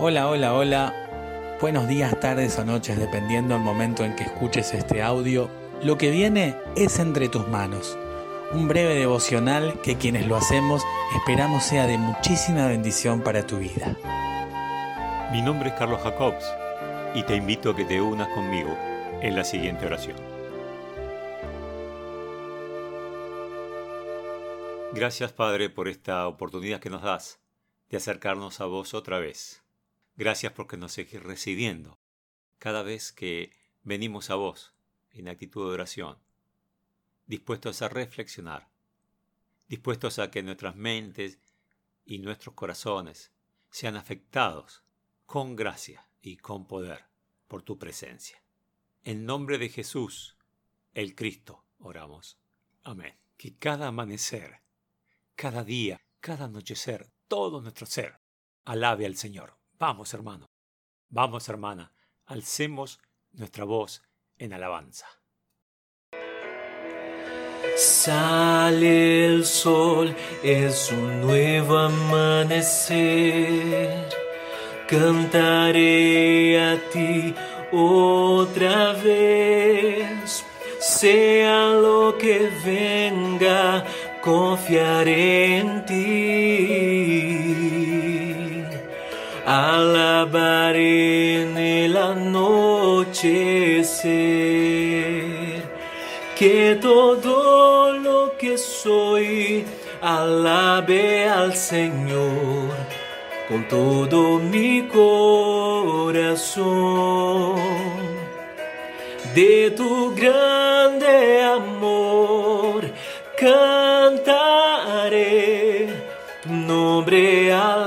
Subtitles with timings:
[0.00, 1.58] Hola, hola, hola.
[1.60, 5.50] Buenos días, tardes o noches, dependiendo del momento en que escuches este audio.
[5.82, 7.98] Lo que viene es entre tus manos.
[8.52, 10.84] Un breve devocional que quienes lo hacemos
[11.16, 13.96] esperamos sea de muchísima bendición para tu vida.
[15.32, 16.44] Mi nombre es Carlos Jacobs
[17.16, 18.78] y te invito a que te unas conmigo
[19.20, 20.16] en la siguiente oración.
[24.92, 27.40] Gracias Padre por esta oportunidad que nos das
[27.88, 29.64] de acercarnos a vos otra vez.
[30.18, 31.96] Gracias porque nos seguís recibiendo
[32.58, 33.52] cada vez que
[33.84, 34.74] venimos a vos
[35.12, 36.18] en actitud de oración,
[37.26, 38.68] dispuestos a reflexionar,
[39.68, 41.38] dispuestos a que nuestras mentes
[42.04, 43.30] y nuestros corazones
[43.70, 44.82] sean afectados
[45.24, 47.04] con gracia y con poder
[47.46, 48.42] por tu presencia.
[49.04, 50.36] En nombre de Jesús,
[50.94, 52.40] el Cristo, oramos.
[52.82, 53.14] Amén.
[53.36, 54.62] Que cada amanecer,
[55.36, 58.18] cada día, cada anochecer, todo nuestro ser,
[58.64, 59.57] alabe al Señor.
[59.78, 60.50] Vamos, hermano.
[61.08, 61.92] Vamos, hermana.
[62.26, 62.98] Alcemos
[63.30, 64.02] nuestra voz
[64.36, 65.06] en alabanza.
[67.76, 72.88] Sale el sol, es un nuevo amanecer.
[74.88, 77.32] Cantaré a ti
[77.70, 80.44] otra vez.
[80.80, 83.84] Sea lo que venga,
[84.22, 86.87] confiaré en ti.
[89.58, 93.18] Alabaré en el anochecer.
[96.38, 99.64] Que todo lo que soy
[100.00, 102.70] alabe al Señor
[103.48, 106.28] con todo mi corazón.
[109.34, 112.84] De tu grande amor
[113.36, 114.38] cantaré,
[116.44, 117.77] tu nombre alabaré.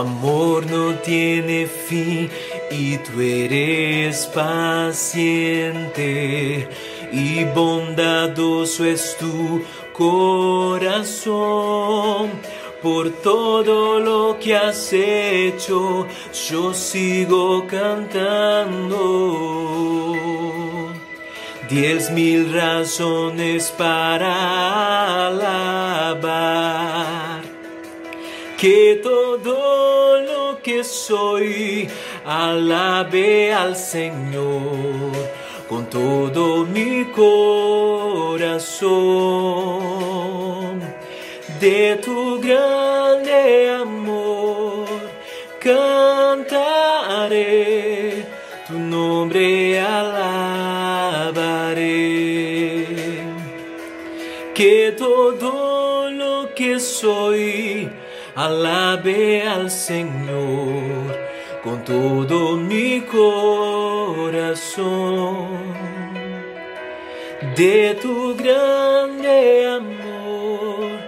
[0.00, 2.30] Amor no tiene fin
[2.70, 5.98] y tú eres paciente
[7.12, 11.38] y bondadoso es tu corazón.
[12.82, 16.06] Por todo lo que has hecho,
[16.48, 18.94] yo sigo cantando.
[21.68, 27.27] Diez mil razones para alabar.
[28.58, 31.88] Que todo lo que soy
[32.26, 35.12] alabe al Señor
[35.68, 38.48] con todo mi corazón.
[41.60, 44.88] De tu grande amor
[45.60, 46.56] cantaré,
[48.66, 51.28] tu nombre alabaré.
[54.52, 57.88] Que todo lo que soy
[58.38, 61.18] alabe al Señor
[61.64, 64.38] con todo mi corazón.
[67.56, 71.00] De tu grande amor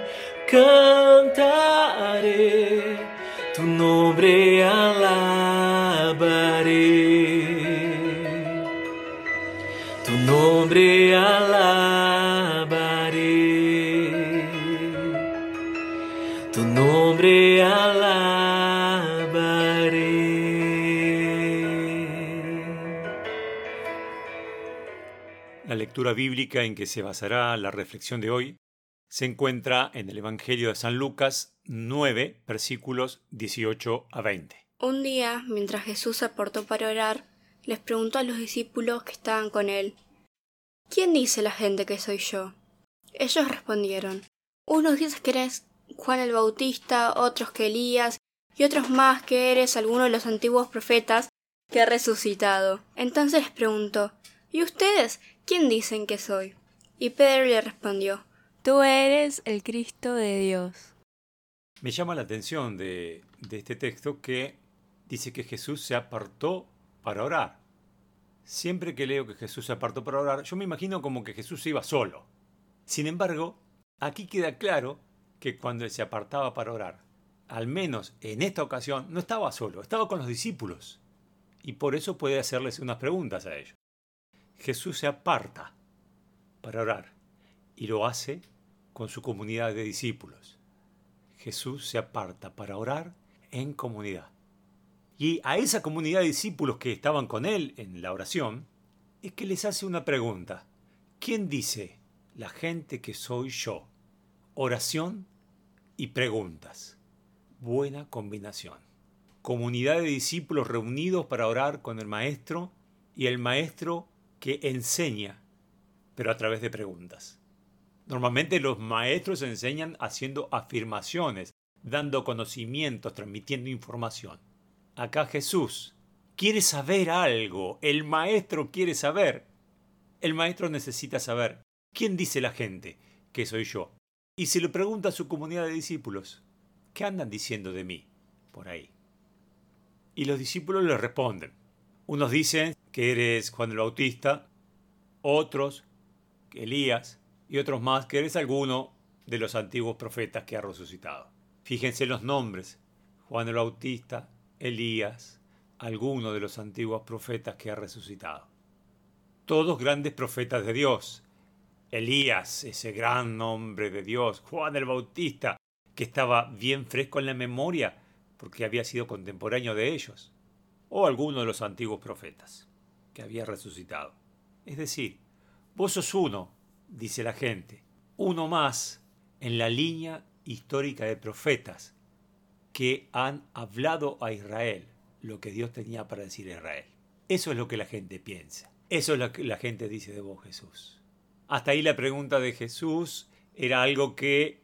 [25.70, 28.56] La lectura bíblica en que se basará la reflexión de hoy
[29.08, 34.56] se encuentra en el Evangelio de San Lucas 9, versículos 18 a 20.
[34.80, 37.24] Un día, mientras Jesús se apartó para orar,
[37.62, 39.94] les preguntó a los discípulos que estaban con él,
[40.88, 42.52] ¿Quién dice la gente que soy yo?
[43.12, 44.22] Ellos respondieron,
[44.66, 48.18] unos dicen que eres Juan el Bautista, otros que Elías,
[48.56, 51.28] y otros más que eres alguno de los antiguos profetas
[51.70, 52.80] que ha resucitado.
[52.96, 54.10] Entonces les preguntó,
[54.50, 56.54] ¿y ustedes quién dicen que soy?
[56.98, 58.24] Y Pedro le respondió,
[58.62, 60.94] Tú eres el Cristo de Dios.
[61.80, 64.56] Me llama la atención de, de este texto que
[65.08, 66.66] dice que Jesús se apartó
[67.02, 67.58] para orar.
[68.44, 71.66] Siempre que leo que Jesús se apartó para orar, yo me imagino como que Jesús
[71.66, 72.26] iba solo.
[72.84, 73.58] Sin embargo,
[73.98, 75.00] aquí queda claro
[75.38, 77.02] que cuando él se apartaba para orar,
[77.48, 81.00] al menos en esta ocasión, no estaba solo, estaba con los discípulos.
[81.62, 83.74] Y por eso puede hacerles unas preguntas a ellos.
[84.60, 85.72] Jesús se aparta
[86.60, 87.12] para orar
[87.76, 88.42] y lo hace
[88.92, 90.58] con su comunidad de discípulos.
[91.38, 93.14] Jesús se aparta para orar
[93.50, 94.28] en comunidad.
[95.16, 98.66] Y a esa comunidad de discípulos que estaban con él en la oración,
[99.22, 100.66] es que les hace una pregunta.
[101.20, 101.98] ¿Quién dice
[102.34, 103.88] la gente que soy yo?
[104.54, 105.26] Oración
[105.96, 106.98] y preguntas.
[107.60, 108.78] Buena combinación.
[109.40, 112.72] Comunidad de discípulos reunidos para orar con el Maestro
[113.16, 114.06] y el Maestro
[114.40, 115.42] que enseña,
[116.14, 117.40] pero a través de preguntas.
[118.06, 121.52] Normalmente los maestros enseñan haciendo afirmaciones,
[121.82, 124.40] dando conocimientos, transmitiendo información.
[124.96, 125.94] Acá Jesús
[126.34, 129.46] quiere saber algo, el maestro quiere saber.
[130.20, 131.62] El maestro necesita saber
[131.94, 132.98] quién dice la gente
[133.32, 133.92] que soy yo.
[134.36, 136.42] Y se le pregunta a su comunidad de discípulos,
[136.94, 138.08] ¿qué andan diciendo de mí
[138.50, 138.90] por ahí?
[140.14, 141.52] Y los discípulos le responden.
[142.06, 144.48] Unos dicen que eres Juan el Bautista,
[145.22, 145.84] otros
[146.54, 148.92] Elías y otros más que eres alguno
[149.26, 151.30] de los antiguos profetas que ha resucitado.
[151.62, 152.80] Fíjense los nombres.
[153.28, 154.28] Juan el Bautista,
[154.58, 155.40] Elías,
[155.78, 158.48] alguno de los antiguos profetas que ha resucitado.
[159.46, 161.22] Todos grandes profetas de Dios.
[161.90, 164.40] Elías, ese gran nombre de Dios.
[164.40, 165.56] Juan el Bautista,
[165.94, 167.96] que estaba bien fresco en la memoria
[168.36, 170.32] porque había sido contemporáneo de ellos.
[170.88, 172.69] O alguno de los antiguos profetas
[173.12, 174.14] que había resucitado.
[174.66, 175.18] Es decir,
[175.74, 176.54] vos sos uno,
[176.88, 177.82] dice la gente,
[178.16, 179.02] uno más
[179.40, 181.94] en la línea histórica de profetas
[182.72, 184.86] que han hablado a Israel
[185.22, 186.84] lo que Dios tenía para decir a Israel.
[187.28, 188.72] Eso es lo que la gente piensa.
[188.88, 191.00] Eso es lo que la gente dice de vos, Jesús.
[191.46, 194.62] Hasta ahí la pregunta de Jesús era algo que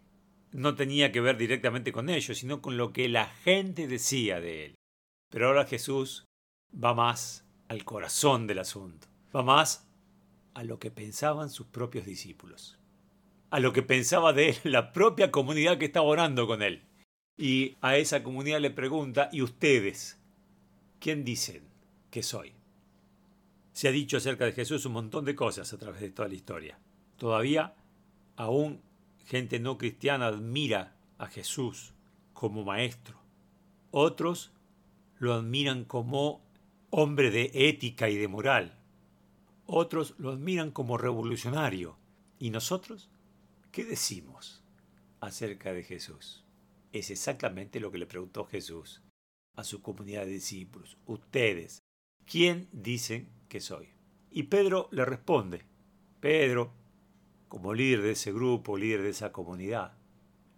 [0.53, 4.67] no tenía que ver directamente con ellos, sino con lo que la gente decía de
[4.67, 4.75] él.
[5.31, 6.25] Pero ahora Jesús
[6.73, 9.89] va más al corazón del asunto, va más
[10.55, 12.79] a lo que pensaban sus propios discípulos,
[13.51, 16.83] a lo que pensaba de él la propia comunidad que estaba orando con él.
[17.37, 20.19] Y a esa comunidad le pregunta, ¿y ustedes?
[20.99, 21.69] ¿Quién dicen
[22.11, 22.55] que soy?
[23.73, 26.35] Se ha dicho acerca de Jesús un montón de cosas a través de toda la
[26.35, 26.79] historia.
[27.19, 27.75] Todavía,
[28.37, 28.81] aún
[29.27, 31.93] gente no cristiana admira a Jesús
[32.33, 33.19] como maestro.
[33.91, 34.53] Otros
[35.19, 36.46] lo admiran como
[36.91, 38.79] hombre de ética y de moral.
[39.67, 41.97] Otros lo admiran como revolucionario.
[42.39, 43.09] ¿Y nosotros?
[43.73, 44.63] ¿Qué decimos
[45.21, 46.45] acerca de Jesús?
[46.93, 49.03] Es exactamente lo que le preguntó Jesús
[49.57, 51.83] a su comunidad de discípulos, ustedes,
[52.27, 53.89] ¿quién dicen que soy?
[54.31, 55.63] Y Pedro le responde,
[56.21, 56.73] Pedro,
[57.49, 59.97] como líder de ese grupo, líder de esa comunidad,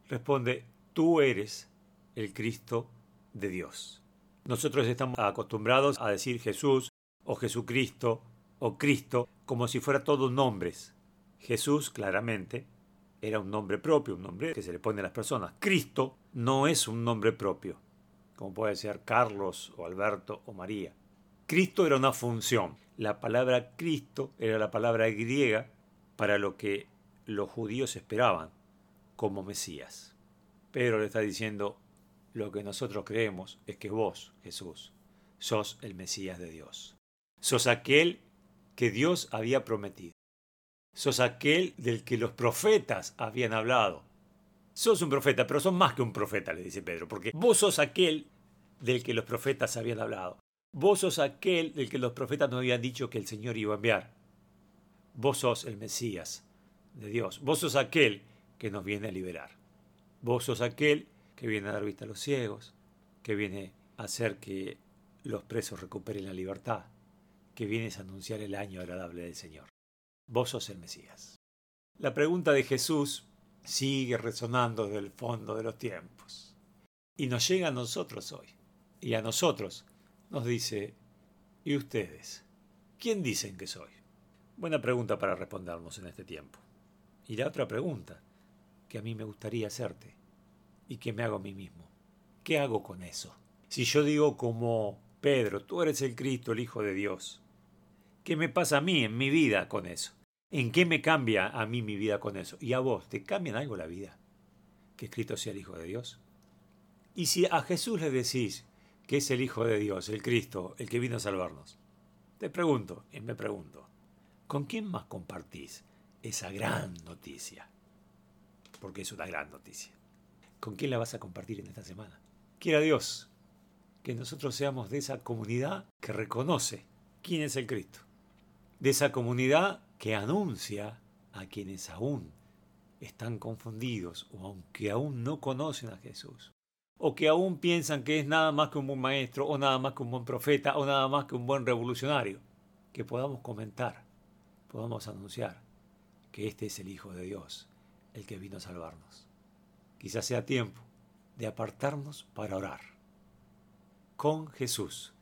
[0.09, 0.65] responde,
[0.95, 1.69] tú eres
[2.17, 2.91] el Cristo
[3.35, 4.03] de Dios.
[4.49, 6.91] Nosotros estamos acostumbrados a decir Jesús
[7.23, 8.23] o Jesucristo
[8.59, 10.97] o Cristo como si fuera todos nombres.
[11.39, 12.67] Jesús claramente
[13.23, 15.53] era un nombre propio, un nombre que se le pone a las personas.
[15.61, 17.79] Cristo no es un nombre propio
[18.39, 20.93] como puede ser Carlos o Alberto o María.
[21.49, 22.77] Cristo era una función.
[22.97, 25.67] La palabra Cristo era la palabra griega
[26.15, 26.87] para lo que
[27.27, 28.51] los judíos esperaban
[29.17, 30.15] como Mesías.
[30.71, 31.81] Pedro le está diciendo,
[32.33, 34.93] lo que nosotros creemos es que vos, Jesús,
[35.39, 36.97] sos el Mesías de Dios.
[37.41, 38.21] Sos aquel
[38.77, 40.13] que Dios había prometido.
[40.95, 44.09] Sos aquel del que los profetas habían hablado
[44.79, 47.81] sos un profeta, pero sos más que un profeta, le dice Pedro, porque vos sos
[47.81, 48.29] aquel
[48.79, 50.39] del que los profetas habían hablado.
[50.73, 53.77] Vos sos aquel del que los profetas nos habían dicho que el Señor iba a
[53.77, 54.15] enviar.
[55.15, 56.45] Vos sos el Mesías
[56.95, 57.41] de Dios.
[57.41, 58.23] Vos sos aquel
[58.57, 59.51] que nos viene a liberar.
[60.23, 61.09] Vos sos aquel
[61.39, 62.75] que viene a dar vista a los ciegos,
[63.23, 64.77] que viene a hacer que
[65.23, 66.87] los presos recuperen la libertad,
[67.55, 69.69] que vienes a anunciar el año agradable del Señor.
[70.27, 71.37] Vos sos el Mesías.
[71.97, 73.29] La pregunta de Jesús
[73.63, 76.57] sigue resonando desde el fondo de los tiempos.
[77.17, 78.49] Y nos llega a nosotros hoy.
[79.01, 79.85] Y a nosotros
[80.31, 80.95] nos dice,
[81.65, 82.45] ¿y ustedes?
[82.99, 83.91] ¿Quién dicen que soy?
[84.57, 86.59] Buena pregunta para respondernos en este tiempo.
[87.29, 88.21] Y la otra pregunta
[88.89, 90.18] que a mí me gustaría hacerte
[90.89, 91.89] y que me hago a mí mismo.
[92.43, 93.37] ¿Qué hago con eso?
[93.69, 97.43] Si yo digo como Pedro, tú eres el Cristo, el Hijo de Dios,
[98.25, 100.13] ¿qué me pasa a mí en mi vida con eso?
[100.51, 102.57] ¿En qué me cambia a mí mi vida con eso?
[102.61, 103.09] ¿Y a vos?
[103.09, 104.19] ¿Te cambian algo la vida?
[104.97, 106.19] Que Cristo sea el Hijo de Dios.
[107.15, 108.65] Y si a Jesús le decís
[109.07, 111.79] que es el Hijo de Dios, el Cristo, el que vino a salvarnos,
[112.39, 113.89] te pregunto, y me pregunto,
[114.47, 115.85] ¿con quién más compartís
[116.23, 117.69] esa gran noticia?
[118.81, 119.98] Porque es una gran noticia.
[120.61, 122.21] ¿Con quién la vas a compartir en esta semana?
[122.59, 123.29] Quiera Dios
[124.03, 126.85] que nosotros seamos de esa comunidad que reconoce
[127.23, 128.01] quién es el Cristo.
[128.81, 131.01] De esa comunidad que anuncia
[131.33, 132.33] a quienes aún
[133.01, 136.53] están confundidos o aunque aún no conocen a Jesús,
[136.99, 139.93] o que aún piensan que es nada más que un buen maestro, o nada más
[139.93, 142.41] que un buen profeta, o nada más que un buen revolucionario,
[142.93, 144.05] que podamos comentar,
[144.67, 145.61] podamos anunciar
[146.33, 147.69] que este es el Hijo de Dios,
[148.15, 149.28] el que vino a salvarnos.
[149.99, 150.81] Quizás sea tiempo
[151.37, 152.81] de apartarnos para orar
[154.17, 155.13] con Jesús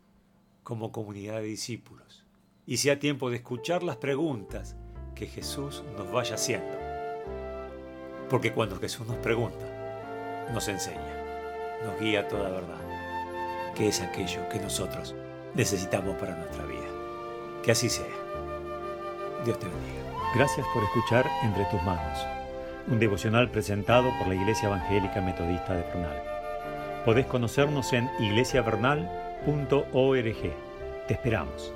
[0.62, 2.24] como comunidad de discípulos
[2.66, 4.76] y sea tiempo de escuchar las preguntas
[5.14, 6.76] que Jesús nos vaya haciendo.
[8.28, 9.64] Porque cuando Jesús nos pregunta,
[10.52, 15.14] nos enseña, nos guía toda verdad, que es aquello que nosotros
[15.54, 16.88] necesitamos para nuestra vida.
[17.62, 18.06] Que así sea.
[19.44, 20.02] Dios te bendiga.
[20.34, 22.18] Gracias por escuchar Entre tus manos,
[22.88, 26.22] un devocional presentado por la Iglesia Evangélica Metodista de Fronal.
[27.04, 30.52] Podés conocernos en iglesiavernal.org.
[31.06, 31.72] Te esperamos.